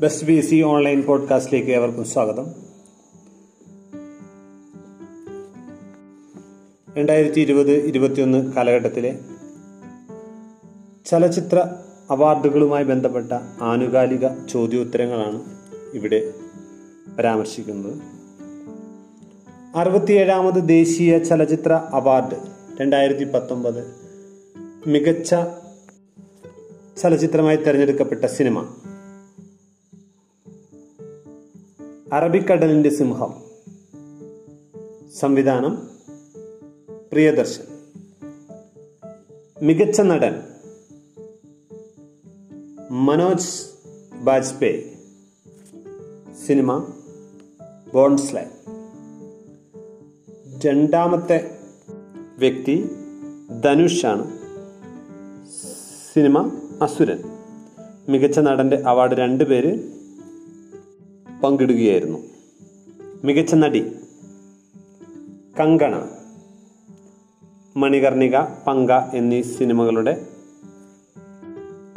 [0.00, 2.46] Best B C online പോഡ്കാസ്റ്റിലേക്ക് ഏവർക്കും സ്വാഗതം.
[6.96, 9.18] രണ്ടായിരത്തി ഇരുപത് ഇരുപത്തിയൊന്ന് കാലഘട്ടത്തിലെ
[11.04, 11.58] ചലച്ചിത്ര
[12.10, 13.32] അവാർഡുകളുമായി ബന്ധപ്പെട്ട
[13.62, 15.44] ആനുകാലിക ചോദ്യോത്തരങ്ങളാണ്
[15.94, 16.32] ഇവിടെ
[17.18, 17.98] പരാമർശിക്കുന്നത്.
[19.76, 22.36] അറുപത്തിയേഴാമത് ദേശീയ ചലച്ചിത്ര അവാർഡ്
[22.80, 23.84] രണ്ടായിരത്തി പത്തൊമ്പത്
[24.86, 25.34] മികച്ച
[26.96, 28.74] ചലച്ചിത്രമായി തിരഞ്ഞെടുക്കപ്പെട്ട സിനിമ.
[32.12, 33.34] അറബിക്കടലിന്റെ സിംഹം.
[35.14, 35.88] സംവിധാനം
[37.12, 37.62] പ്രിയദർശൻ.
[39.62, 40.42] മികച്ച നടൻ
[42.90, 43.62] മനോജ്
[44.22, 44.92] ബാജ്പേ
[46.46, 46.92] സിനിമ
[47.94, 48.44] ബോൺസ്ലൈ.
[50.66, 51.58] രണ്ടാമത്തെ
[52.38, 52.90] വ്യക്തി
[53.64, 54.38] ധനുഷാണ്.
[56.14, 57.22] സിനിമ അസുരൻ.
[58.08, 59.99] മികച്ച നടന്റെ അവാർഡ് രണ്ടുപേര്
[61.42, 62.18] പങ്കിടുകയായിരുന്നു.
[63.24, 63.96] മികച്ച നടി
[65.60, 66.08] കങ്കണ
[67.76, 70.26] മണികർണിക പങ്ക എന്നീ സിനിമകളുടെ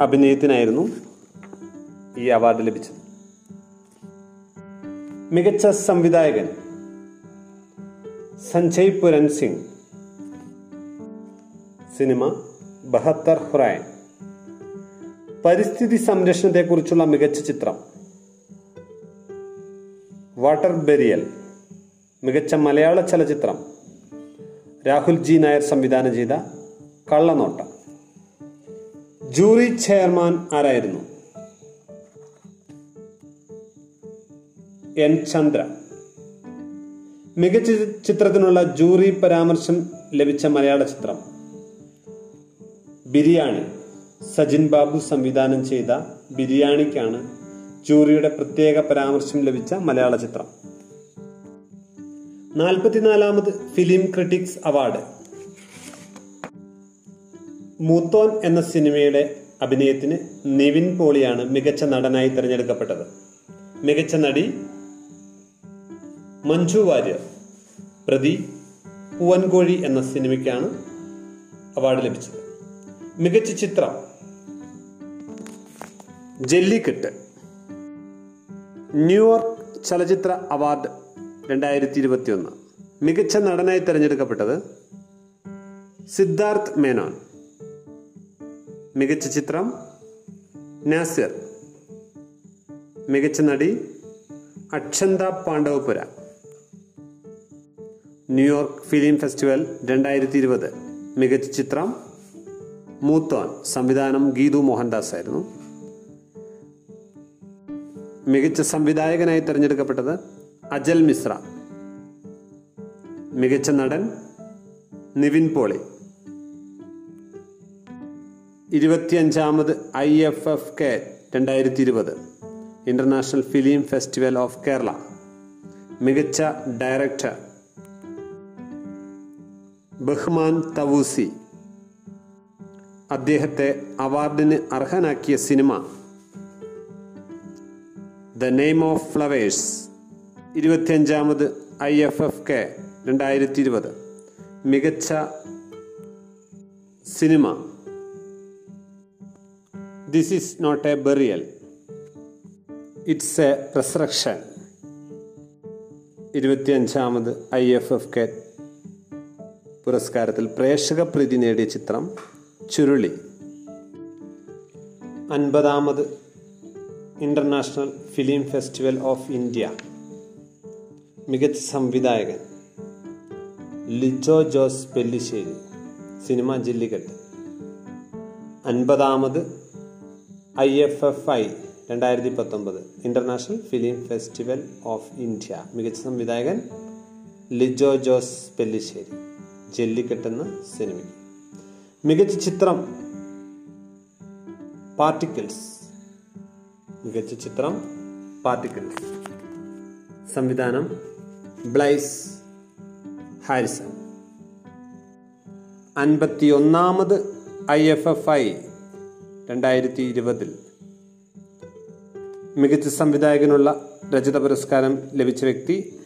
[0.00, 0.88] അഭിനയത്തിനായിരുന്നു
[2.18, 2.96] ഈ അവാർഡ് ലഭിച്ചത്.
[5.34, 6.48] മികച്ച സംവിധായകൻ
[8.52, 9.64] സഞ്ജയ് പുരൻ സിംഗ്.
[11.98, 12.42] സിനിമ
[12.84, 13.82] ബഹത്തർ ഹുറായൻ
[15.44, 17.93] പരിസ്ഥിതി സംരക്ഷണത്തെക്കുറിച്ചുള്ള മികച്ച ചിത്രം
[20.44, 21.26] വാട്ടർ ബെരിയൽ
[22.24, 23.64] മികച്ച മലയാള ചലച്ചിത്രം.
[24.86, 26.28] രാഹുൽ ജി നായർ സംവിധാനം ചെയ്ത
[27.12, 27.60] കള്ളനോട്ട.
[29.30, 31.00] ജൂറി ചെയർമാൻ ആരായിരുന്നു?
[35.00, 35.66] എൻ ചന്ദ്ര.
[37.38, 37.70] മികച്ച
[38.06, 41.18] ചിത്രത്തിനുള്ള ജൂറി പരാമർശം ലഭിച്ച മലയാള ചിത്രം.
[43.06, 43.62] ബിരിയാണി.
[44.34, 45.90] സജിൻ ബാബു സംവിധാനം ചെയ്ത
[46.36, 47.43] ബിരിയാണിക്കാണ്
[47.88, 50.46] ജൂറിയുടെ പ്രത്യേക പരാമർശം ലഭിച്ച മലയാള ചിത്രം.
[52.56, 55.00] നാൽപ്പത്തിനാലാമത് ഫിലിം ക്രിട്ടിക്സ് അവാർഡ്.
[57.80, 63.06] മൂത്തോൻ എന്ന സിനിമയുടെ അഭിനയത്തിന് നിവിൻ പോളിയാണ് മികച്ച നടനായി തിരഞ്ഞെടുക്കപ്പെട്ടത്.
[63.82, 64.54] മികച്ച നടി
[66.44, 67.20] മഞ്ജു വാര്യർ
[68.08, 68.48] പ്രതി
[69.18, 70.84] പൂവൻകോഴി എന്ന സിനിമയ്ക്കാണ്
[71.78, 72.40] അവാർഡ് ലഭിച്ചത്.
[73.18, 74.14] മികച്ച ചിത്രം
[76.46, 77.23] ജല്ലിക്കെട്ട്.
[78.94, 80.88] ന്യൂയോർക്ക് ചലച്ചിത്ര അവാർഡ്
[81.50, 82.50] രണ്ടായിരത്തി ഇരുപത്തിയൊന്ന്
[83.04, 84.62] മികച്ച നടനായി തിരഞ്ഞെടുക്കപ്പെട്ടത്
[86.08, 87.16] സിദ്ധാർത്ഥ് മേനോൻ.
[88.96, 89.72] മികച്ച ചിത്രം
[90.86, 91.40] നാസിർ.
[93.08, 93.94] മികച്ച നടി
[94.72, 96.04] Akshatha Pandavapura.
[98.30, 100.70] New York film festival രണ്ടായിരത്തി ഇരുപത്
[101.18, 101.96] മികച്ച ചിത്രം
[103.02, 103.64] മൂത്തോൻ.
[103.64, 105.63] സംവിധാനം ഗീതു മോഹൻദാസ് ആയിരുന്നു
[108.34, 110.18] മികച്ച സംവിധായകനായി തിരഞ്ഞെടുക്കപ്പെട്ടത്
[110.72, 111.36] അജൽ മിശ്ര.
[113.32, 114.10] മികച്ച നടൻ
[115.16, 115.80] നിവിൻ പോളി.
[118.72, 122.16] ഇരുപത്തിയഞ്ചാമത് ഐ എഫ് എഫ് കെ രണ്ടായിരത്തി ഇരുപത്
[122.86, 124.92] international film festival of Kerala.
[126.02, 126.42] മികച്ച
[126.80, 127.36] ഡയറക്ടർ
[130.04, 131.30] ബഹ്മാൻ തവൂസി.
[133.10, 135.86] അദ്ദേഹത്തെ അവാർഡിന് അർഹനാക്കിയ സിനിമ
[138.50, 139.88] നെയിം ഓഫ് ഫ്ലവേഴ്സ്
[140.56, 143.96] ഇരുപത്തിയഞ്ചാമത് ഐ എഫ് എഫ് കെ രണ്ടായിരത്തി ഇരുപത്
[144.66, 145.14] മികച്ച
[147.06, 147.70] cinema.
[150.10, 151.52] This is not a burial
[153.06, 154.38] it's a resurrection
[156.34, 158.42] ഇരുപത്തിയഞ്ചാമത് I F F K
[159.84, 162.10] പുരസ്കാരത്തിൽ പ്രേക്ഷക പ്രീതി നേടിയ ചിത്രം
[162.70, 163.18] Churuli.
[165.32, 166.23] അൻപതാമത്
[167.20, 169.70] international film festival of India
[171.28, 172.38] മികച്ച സംവിധായകൻ
[173.88, 175.54] ലിജോ ജോസ് പെല്ലിശ്ശേരി
[176.26, 177.10] സിനിമ ജല്ലിക്കെട്ട്.
[178.66, 179.70] അൻപതാമത്
[180.60, 181.48] ഐ എഫ് എഫ് ഐ
[181.90, 186.60] രണ്ടായിരത്തി പത്തൊമ്പത് international film festival of India മികച്ച സംവിധായകൻ
[187.52, 189.12] ലിജോ ജോസ് പെല്ലിശ്ശേരി
[189.74, 192.06] ജെല്ലിക്കെട്ടെന്ന സിനിമ സിനിമയ്ക്ക്.
[192.06, 192.76] മികച്ച ചിത്രം
[194.96, 195.73] പാർട്ടിക്കിൾസ്.
[197.04, 197.82] മികച്ച ചിത്രം
[198.44, 199.02] പാർട്ടിക്കിൾസ്
[200.34, 200.84] സംവിധാനം
[201.72, 202.28] ബ്ലൈസ്
[203.46, 203.88] ഹാരിസൺ.
[205.96, 207.34] അൻപത്തി ഒന്നാമത്
[207.70, 208.54] ഐ എഫ് എഫ് ഐ
[209.50, 210.58] രണ്ടായിരത്തി ഇരുപതിൽ
[212.56, 216.00] മികച്ച സംവിധായകനുള്ള രചിത പുരസ്കാരം ലഭിച്ച വ്യക്തി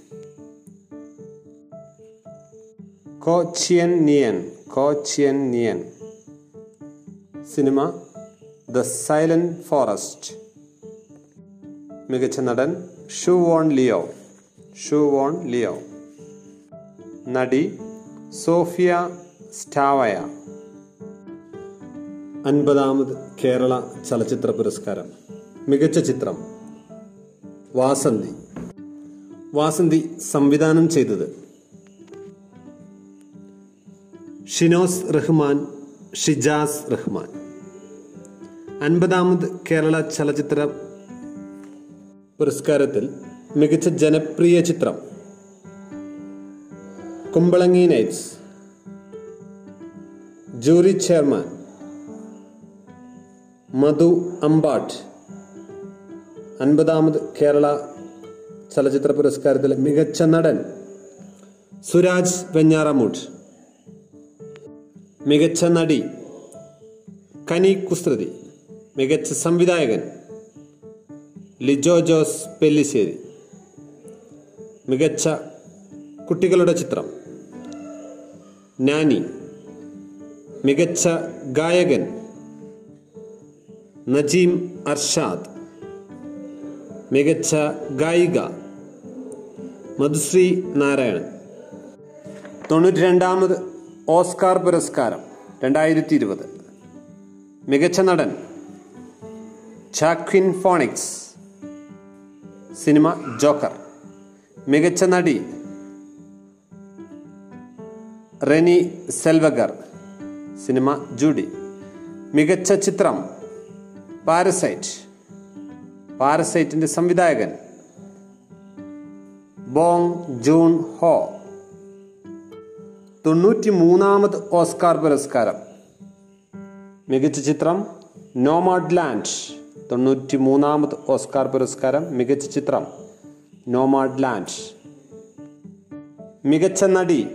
[3.18, 5.92] കോച്ചിയൻ നിയൻ കോച്ചിയൻ നിയൻ.
[7.54, 8.00] Cinema
[8.70, 10.47] the silent forest.
[12.10, 12.84] മികച്ച നടൻ
[13.22, 14.08] ഷു വോൺ ലിയോ.
[14.88, 15.78] ഷു വോൺ ലിയോ.
[17.28, 17.78] നടി
[18.44, 19.10] സോഫിയ
[19.52, 20.14] സ്റ്റാവയ.
[22.46, 25.04] അൻപതാമത് കേരള ചലച്ചിത്ര പുരസ്കാരം.
[25.68, 26.38] മികച്ച ചിത്രം.
[27.74, 28.30] വാസന്തി.
[29.54, 31.44] വാസന്തി സംവിധാനം ചെയ്തത്
[34.46, 35.66] ഷിനോസ് റഹ്മാൻ
[36.14, 37.28] ഷിജാസ് റഹ്മാൻ.
[38.82, 40.70] അൻപതാമത് കേരള ചലച്ചിത്ര
[42.38, 43.14] പുരസ്കാരത്തിൽ
[43.56, 44.98] മികച്ച ജനപ്രിയ ചിത്രം.
[47.36, 48.32] Kumbalangi nights.
[50.58, 51.64] Jury chairman.
[53.74, 54.94] Madhu Ambat.
[56.62, 57.78] അൻപതാമത് Kerala
[58.76, 60.58] ചലച്ചിത്ര പുരസ്കാരത്തിലെ മികച്ച നടൻ
[61.84, 63.18] സുരാജ് വെഞ്ഞാറമൂട്ട്.
[65.26, 66.04] മികച്ച നടി
[67.52, 68.32] കനി കുസൃതി.
[68.96, 70.17] മികച്ച സംവിധായകൻ
[71.62, 73.20] ലിജോ ജോസ് പെല്ലിശ്ശേരി.
[74.88, 75.28] മികച്ച
[76.30, 77.10] കുട്ടികളുടെ ചിത്രം.
[78.80, 79.24] നാനി.
[80.64, 81.08] മികച്ച
[81.52, 82.26] ഗായകൻ.
[84.08, 85.44] നജീം അർഷാദ്.
[87.14, 87.56] മികച്ച
[87.96, 88.38] ഗായിക.
[90.00, 91.24] മധുശ്രീ നാരായണൻ.
[92.70, 93.56] തൊണ്ണൂറ്റി രണ്ടാമത്
[94.08, 95.20] ഓസ്കാർ പുരസ്കാരം
[95.64, 96.60] രണ്ടായിരത്തി ഇരുപത്
[97.68, 98.36] മികച്ച നടൻ
[99.94, 101.27] ചാക്വിൻ ഫോണിക്സ്.
[102.74, 103.72] Cinema Joker.
[104.68, 105.46] മികച്ച നടി
[108.50, 109.78] റെനി സെൽവഗർ.
[110.66, 111.48] Cinema Judy.
[112.34, 113.24] മികച്ച ചിത്രം
[114.26, 115.08] പാരസൈറ്റ്.
[116.18, 117.52] പാരസൈറ്റിന്റെ സംവിധായകൻ
[119.58, 121.32] ബോങ് ജൂൺ ഹോ.
[123.26, 125.54] തൊണ്ണൂറ്റി മൂന്നാമത് ഓസ്കാർ പുരസ്കാരം.
[127.08, 127.86] മികച്ച ചിത്രം
[128.36, 129.58] നോമാഡ് ലാൻഡ്
[129.90, 132.86] തൊണ്ണൂറ്റി മൂന്നാമത് ഓസ്കാർ പുരസ്കാരം മികച്ച ചിത്രം
[133.68, 134.78] നോമാഡ് ലാൻഡ്.
[136.44, 137.26] മികച്ച നടി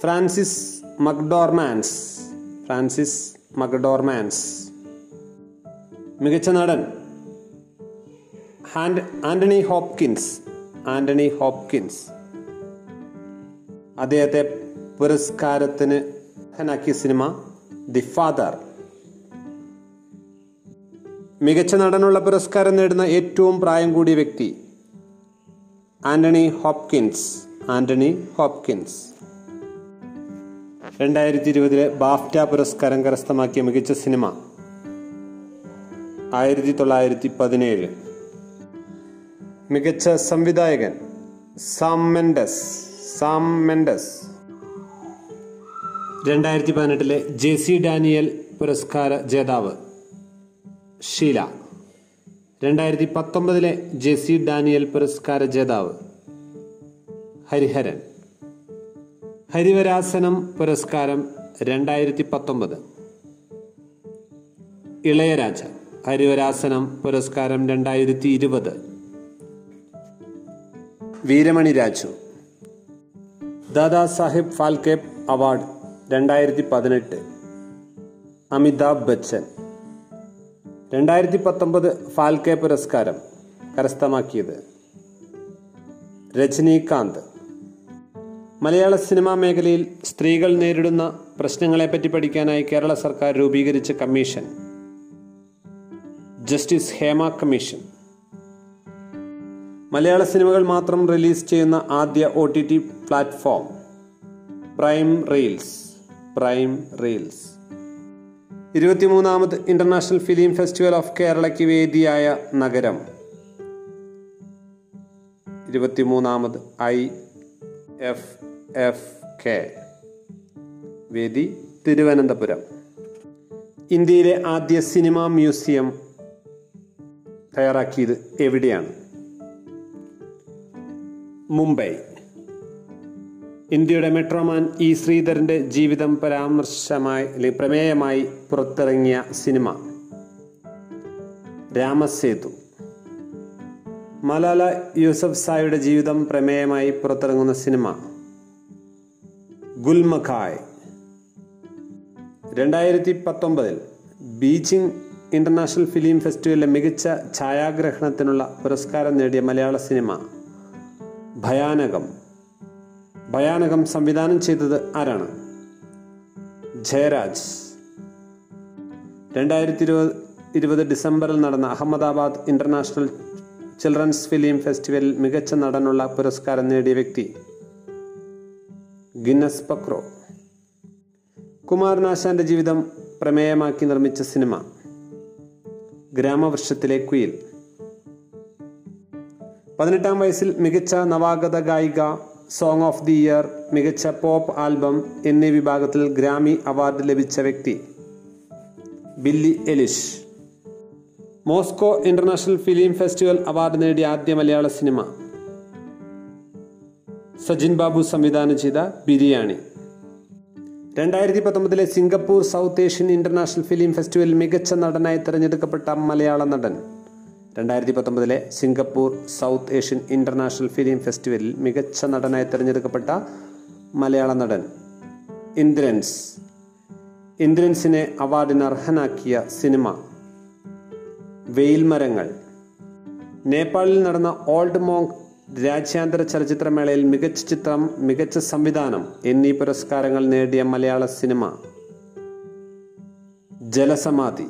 [0.00, 2.18] ഫ്രാൻസിസ് മക്ഡോർമാൻസ്.
[2.66, 4.68] ഫ്രാൻസിസ് മക്ഡോർമാൻസ്.
[6.20, 6.84] മികച്ച നടൻ
[9.24, 10.40] ആന്റണി ഹോപ്കിൻസ്.
[10.86, 12.10] ആന്റണി ഹോപ്കിൻസ്.
[14.00, 14.60] അദ്ദേഹത്തെ
[15.00, 16.12] പുരസ്കാരത്തിന്
[16.58, 17.42] ഹനാക്കിയ സിനിമ
[17.88, 18.58] ദി ഫാദർ.
[21.44, 24.64] മികച്ച നടനുള്ള പുരസ്കാരം നേടുന്ന ഏറ്റവും പ്രായം കൂടിയ വ്യക്തി
[26.06, 27.38] ആന്റണി ഹോപ്കിൻസ്.
[27.70, 29.04] ആന്റണി ഹോപ്കിൻസ്.
[31.02, 34.32] രണ്ടായിരത്തി ഇരുപതിലെ ബാഫ്റ്റ പുരസ്കാരം കരസ്ഥമാക്കിയ മികച്ച സിനിമ
[36.34, 37.88] ആയിരത്തി തൊള്ളായിരത്തി പതിനേഴ്
[39.70, 40.92] മികച്ച സംവിധായകൻ
[41.58, 42.86] സാം മെൻഡസ്.
[43.18, 44.20] Sam Mendes.
[46.28, 49.72] രണ്ടായിരത്തി പതിനെട്ടിലെ ജെ സി ഡാനിയൽ പുരസ്കാര ജേതാവ്.
[51.12, 51.48] ഷീല.
[52.64, 55.92] രണ്ടായിരത്തി പത്തൊമ്പതിലെ ജെസി ഡാനിയൽ പുരസ്കാര ജേതാവ്
[57.52, 58.00] ഹരിഹരൻ.
[59.54, 61.28] ഹരിവരാസനം പുരസ്കാരം
[61.62, 62.76] രണ്ടായിരത്തി പത്തൊമ്പത്
[65.04, 65.62] ഇളയരാജ.
[66.06, 68.72] ഹരിവരാസനം പുരസ്കാരം രണ്ടായിരത്തി ഇരുപത്
[71.24, 72.08] വീരമണി രാജു.
[73.72, 74.98] ദാദാ സാഹിബ് ഫാൽക്കെ
[75.30, 75.62] അവാർഡ്
[76.12, 77.16] രണ്ടായിരത്തി പതിനെട്ട്
[78.52, 79.44] അമിതാഭ് ബച്ചൻ.
[80.92, 83.14] രണ്ടായിരത്തി പത്തൊമ്പത് ഫാൽക്കെ പുരസ്കാരം
[83.78, 84.64] കരസ്ഥമാക്കിയത്
[86.36, 87.18] രജനീകാന്ത്.
[88.62, 94.46] മലയാള സിനിമാ മേഖലയിൽ സ്ത്രീകൾ നേരിടുന്ന പ്രശ്നങ്ങളെപ്പറ്റി പഠിക്കാനായി കേരള സർക്കാർ രൂപീകരിച്ച കമ്മീഷൻ.
[96.44, 97.78] Justice Hema commission.
[99.92, 103.68] മലയാള സിനിമകൾ മാത്രം റിലീസ് ചെയ്യുന്ന ആദ്യ O T T platform.
[104.78, 105.84] Prime Reels.
[106.36, 107.53] Prime Reels.
[108.74, 113.00] ഇരുപത്തിമൂന്നാമത് international film festival of കേരളയ്ക്ക് വേദിയായ നഗരം.
[115.68, 117.08] ഇരുപത്തിമൂന്നാമത് ഐ
[118.00, 118.44] എഫ്
[118.76, 119.12] എഫ്
[119.46, 119.76] കെ
[121.10, 122.58] വേദി തിരുവനന്തപുരം.
[123.90, 125.98] ഇന്ത്യയിലെ ആദ്യ സിനിമാ മ്യൂസിയം
[127.58, 128.92] തയ്യാറാക്കിയത് എവിടെയാണ്?
[131.52, 131.94] മുംബൈ.
[133.72, 139.90] ഇന്ത്യയുടെ മെട്രോമാൻ ഇ ശ്രീധരന്റെ ജീവിതം പരാമർശമായി അല്ലെങ്കിൽ പ്രമേയമായി പുറത്തിറങ്ങിയ സിനിമ.
[141.78, 142.50] രാമസേതു.
[144.24, 147.96] മലാല യൂസഫ് സായുടെ ജീവിതം പ്രമേയമായി പുറത്തിറങ്ങുന്ന സിനിമ.
[149.76, 150.58] ഗുൽമഖായ്.
[152.54, 153.80] രണ്ടായിരത്തി പത്തൊമ്പതിൽ
[154.38, 154.92] ബീജിംഗ്
[155.32, 160.28] ഇന്റർനാഷണൽ ഫിലിം ഫെസ്റ്റിവലിലെ മികച്ച ഛായാഗ്രഹണത്തിനുള്ള പുരസ്കാരം നേടിയ മലയാള സിനിമ
[161.36, 162.23] ഭയാനകം.
[163.34, 165.28] ഭയാനകം സംവിധാനം ചെയ്തത് ആരാണ്?
[166.84, 167.74] ജയരാജ്.
[169.38, 170.12] രണ്ടായിരത്തി ഇരുപത്
[170.54, 173.10] ഇരുപത് ഡിസംബറിൽ നടന്ന അഹമ്മദാബാദ് ഇന്റർനാഷണൽ
[173.80, 177.36] ചിൽഡ്രൻസ് ഫിലിം ഫെസ്റ്റിവലിൽ മികച്ച നടനുള്ള പുരസ്കാരം നേടിയ വ്യക്തി
[179.22, 180.02] ഗിന്നസ് പക്രോ.
[181.66, 184.64] കുമാരനാശാന്റെ ജീവിതം പ്രമേയമാക്കി നിർമ്മിച്ച സിനിമ
[186.12, 187.38] ഗ്രാമവൃക്ഷത്തിലെ കുയിൽ.
[189.80, 192.00] പതിനെട്ടാം വയസ്സിൽ മികച്ച നവാഗത ഗായിക
[192.58, 197.80] സോങ് ഓഫ് ദി ഇയർ മികച്ച പോപ്പ് ആൽബം എന്നീ വിഭാഗത്തിൽ ഗ്രാമി അവാർഡ് ലഭിച്ച വ്യക്തി.
[199.18, 200.16] Billie Eilish.
[201.46, 205.02] Moscow international film festival award നേടിയ ആദ്യ മലയാള സിനിമ.
[207.48, 209.56] സജിൻ ബാബു സംവിധാനം ചെയ്ത ബിരിയാണി.
[210.98, 216.76] രണ്ടായിരത്തി പത്തൊമ്പതിലെ Singapore south Asian international film ഫെസ്റ്റിവലിൽ മികച്ച നടനായി തിരഞ്ഞെടുക്കപ്പെട്ട മലയാള നടൻ.
[217.58, 223.10] രണ്ടായിരത്തി പത്തൊമ്പതിലെ Singapore south Asian international film ഫെസ്റ്റിവലിൽ മികച്ച നടനായി തിരഞ്ഞെടുക്കപ്പെട്ട
[223.94, 224.64] മലയാള നടൻ
[225.56, 226.34] ഇന്ദ്രൻസ്.
[227.40, 230.02] ഇന്ദ്രൻസിനെ അവാർഡിന് അർഹനാക്കിയ സിനിമ
[231.48, 232.30] വെയിൽമരങ്ങൾ
[233.46, 235.14] നേപ്പാളിൽ നടന്ന ഓൾഡ് മോങ്ക്
[235.64, 241.56] രാജ്യാന്തര ചലച്ചിത്രമേളയിൽ മികച്ച ചിത്രം മികച്ച സംവിധാനം എന്നീ പുരസ്കാരങ്ങൾ നേടിയ മലയാള സിനിമ
[243.52, 244.46] ജലസമാധി.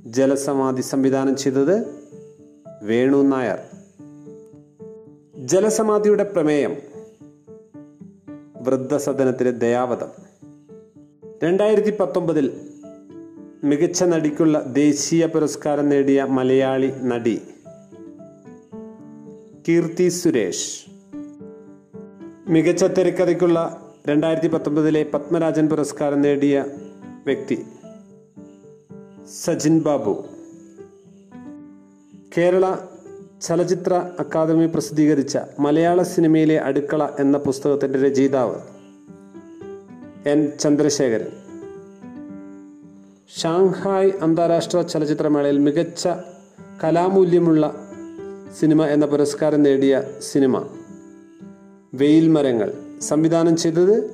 [0.00, 1.99] ജലസമാധി സംവിധാനം ചെയ്തത്
[2.82, 3.58] വേണു നായർ.
[5.46, 6.76] ജലസമാധിയുടെ പ്രമേയം.
[8.62, 10.08] വൃദ്ധസദനത്തിലെ ദയാവതം
[11.44, 12.60] രണ്ടായിരത്തി പത്തൊമ്പതിൽ
[13.64, 17.42] മികച്ച നടിക്കുള്ള ദേശീയ പുരസ്കാരം നേടിയ മലയാളി നടി
[19.68, 20.90] കീർത്തി സുരേഷ്.
[22.48, 26.64] മികച്ച തിരക്കഥയ്ക്കുള്ള രണ്ടായിരത്തി പത്തൊമ്പതിലെ പത്മരാജൻ പുരസ്കാരം നേടിയ
[27.24, 27.66] വ്യക്തി
[29.44, 30.24] സജിൻ ബാബു.
[32.36, 32.76] കേരള
[33.42, 38.54] ചലച്ചിത്ര അക്കാദമി പ്രസിദ്ധീകരിച്ച മലയാള സിനിമയിലെ അടുക്കള എന്ന പുസ്തകത്തിന്റെ രചയിതാവ്
[40.28, 40.52] എൻ.
[40.60, 41.26] ചന്ദ്രശേഖരൻ.
[43.36, 46.08] ഷാങ്ഹായ് അന്താരാഷ്ട്ര ചലച്ചിത്രമേളയിൽ മികച്ച
[46.84, 47.74] കലാമൂല്യമുള്ള
[48.60, 50.64] സിനിമ എന്ന പുരസ്കാരം നേടിയ സിനിമ
[51.94, 52.74] വെയിൽ മരങ്ങൾ.
[53.00, 54.10] സംവിധാനം ചെയ്തത്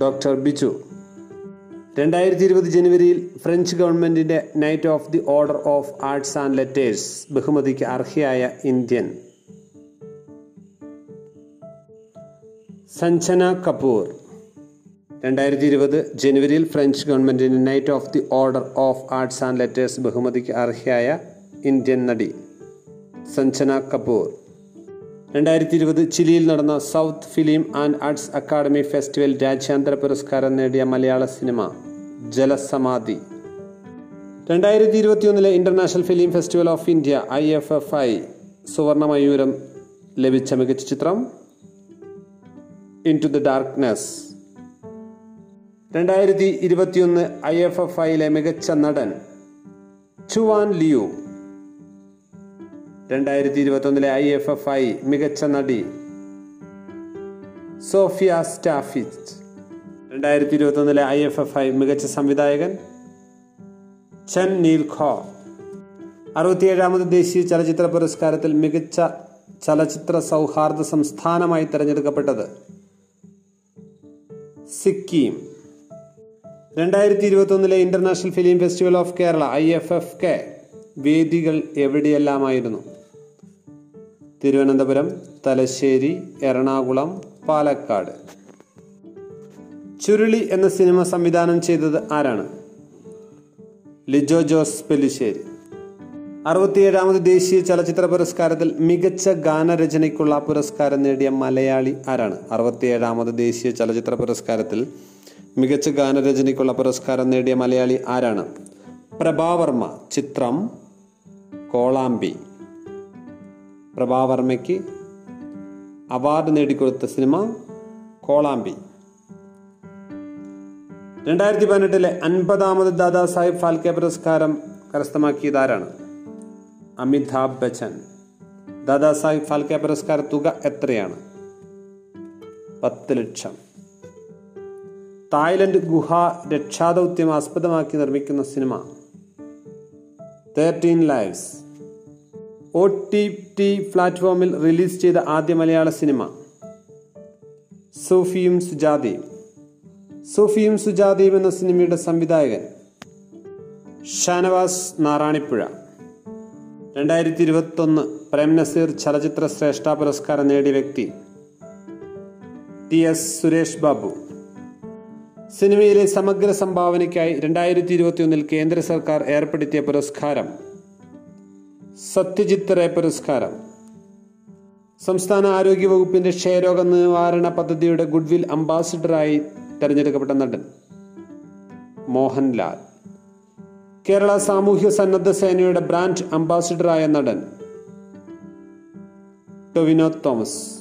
[0.00, 0.80] ഡോക്ടർ ബിജു.
[1.98, 8.50] രണ്ടായിരത്തി ഇരുപത് ജനുവരിയിൽ ഫ്രഞ്ച് ഗവൺമെന്റിന്റെ knight of the order of arts and letters ബഹുമതിക്ക് അർഹയായ
[8.64, 9.18] ഇന്ത്യൻ.
[12.98, 14.14] സഞ്ജന കപൂർ.
[15.24, 21.18] രണ്ടായിരത്തി ഇരുപത് ജനുവരിയിൽ ഫ്രഞ്ച് ഗവൺമെന്റിന്റെ knight of the order of arts and letters ബഹുമതിക്ക് അർഹയായ
[21.64, 22.34] ഇന്ത്യൻ നടി.
[23.34, 24.32] സഞ്ജന കപൂർ.
[25.36, 31.87] രണ്ടായിരത്തി ഇരുപത് ചിലിയിൽ നടന്ന south film and arts academy festival രാജ്യാന്തര പുരസ്കാരം നേടിയ മലയാള സിനിമ.
[32.18, 33.18] ജലസമാധി.
[34.50, 38.20] രണ്ടായിരത്തി ഇരുപത്തിയൊന്നിലെ international film festival of India I F F I
[38.74, 39.54] സുവർണ മയൂരം
[40.18, 41.26] ലഭിച്ച മികച്ച ചിത്രം
[43.06, 44.08] ഇൻ ടു ദ ഡാർക്ക്നെസ്
[45.96, 49.14] രണ്ടായിരത്തി ഇരുപത്തിയൊന്ന് ഐ എഫ് എഫ് ഐയിലെ മികച്ച നടൻ
[50.30, 51.10] ചുവാൻ ലിയു
[53.12, 55.84] രണ്ടായിരത്തി ഇരുപത്തൊന്നിലെ ഐ എഫ് എഫ് ഐ മികച്ച നടി
[57.80, 59.37] സോഫിയ സ്റ്റാഫിച്ച്
[60.12, 62.78] രണ്ടായിരത്തി ഇരുപത്തൊന്നിലെ ഐ എഫ് എഫ് ഐ മികച്ച സംവിധായകൻ
[64.34, 65.26] ചൻ നീൽ ഖോ.
[66.36, 69.00] അറുപത്തിയേഴാമത് ദേശീയ ചലച്ചിത്ര പുരസ്കാരത്തിൽ മികച്ച
[69.62, 72.48] ചലച്ചിത്ര സൗഹാർദ്ദ സംസ്ഥാനമായി തിരഞ്ഞെടുക്കപ്പെട്ടത്
[74.68, 75.48] സിക്കിം.
[76.78, 80.60] രണ്ടായിരത്തി ഇരുപത്തൊന്നിലെ international film festival of Kerala I F F K
[80.98, 82.78] വേദികൾ എവിടെയെല്ലാമായിരുന്നു?
[84.44, 85.10] തിരുവനന്തപുരം
[85.46, 88.37] തലശ്ശേരി എറണാകുളം പാലക്കാട്.
[90.00, 92.48] ചുരുളി എന്ന സിനിമ സംവിധാനം ചെയ്തത് ആരാണ്?
[94.08, 95.40] ലിജോ ജോസ് പെല്ലിശ്ശേരി.
[96.46, 102.38] അറുപത്തിയേഴാമത് ദേശീയ ചലച്ചിത്ര പുരസ്കാരത്തിൽ മികച്ച ഗാനരചനയ്ക്കുള്ള പുരസ്കാരം നേടിയ മലയാളി ആരാണ്?
[102.52, 104.86] അറുപത്തിയേഴാമത് ദേശീയ ചലച്ചിത്ര പുരസ്കാരത്തിൽ
[105.58, 108.48] മികച്ച ഗാനരചനയ്ക്കുള്ള പുരസ്കാരം നേടിയ മലയാളി ആരാണ്?
[109.20, 110.70] പ്രഭാവർമ്മ ചിത്രം
[111.72, 112.36] കോളാമ്പി.
[113.96, 114.80] പ്രഭാവർമ്മയ്ക്ക്
[116.10, 117.54] അവാർഡ് നേടിക്കൊടുത്ത സിനിമ
[118.20, 118.72] കോളാമ്പി.
[121.28, 124.62] രണ്ടായിരത്തി പതിനെട്ടിലെ അൻപതാമത് ദാദാ സാഹിബ് ഫാൽക്കെ പുരസ്കാരം
[124.94, 125.92] കരസ്ഥമാക്കിയത് ആരാണ്
[126.98, 128.00] അമിതാഭ് ബച്ചൻ.
[128.84, 131.16] ദാദാ സാഹിബ് ഫാൽക്കെ പുരസ്കാര തുക എത്രയാണ്?
[132.82, 133.50] പത്ത് ലക്ഷം.
[135.32, 136.12] തായ്ലൻഡ് ഗുഹ
[136.54, 138.94] രക്ഷാദൗത്യം ആസ്പദമാക്കി നിർമ്മിക്കുന്ന cinema.
[140.58, 141.56] Thirteen lives.
[142.74, 146.42] O T T പ്ലാറ്റ്ഫോമിൽ റിലീസ് ചെയ്ത ആദ്യ മലയാള സിനിമ.
[148.08, 149.37] സൂഫിയും സുജാതയും.
[150.34, 152.60] സൂഫിയും സുജാതയും എന്ന സിനിമയുടെ സംവിധായകൻ
[154.24, 155.64] ഷാനവാസ് നാറാണിപ്പുഴ.
[156.96, 161.12] രണ്ടായിരത്തി ഇരുപത്തൊന്ന് പ്രേം നസീർ ചലച്ചിത്ര ശ്രേഷ്ഠ പുരസ്കാരം നേടിയ വ്യക്തി
[162.92, 164.14] ടി എസ് സുരേഷ് ബാബു.
[165.60, 170.48] സിനിമയിലെ സമഗ്ര സംഭാവനയ്ക്കായി രണ്ടായിരത്തി ഇരുപത്തിയൊന്നിൽ കേന്ദ്ര സർക്കാർ ഏർപ്പെടുത്തിയ പുരസ്കാരം
[172.14, 173.52] സത്യജിത് റേ പുരസ്കാരം.
[175.06, 179.40] സംസ്ഥാന ആരോഗ്യ വകുപ്പിന്റെ ക്ഷയരോഗ നിവാരണ പദ്ധതിയുടെ ഗുഡ്വിൽ അംബാസിഡറായി
[179.82, 180.64] തെരഞ്ഞെടുക്കപ്പെട്ട നടൻ
[182.08, 182.78] മോഹൻലാൽ.
[184.08, 187.42] കേരള സാമൂഹ്യ സന്നദ്ധ സേനയുടെ ബ്രാൻഡ് അംബാസിഡറായ നടൻ
[189.76, 190.77] ടൊവിനോ തോമസ്.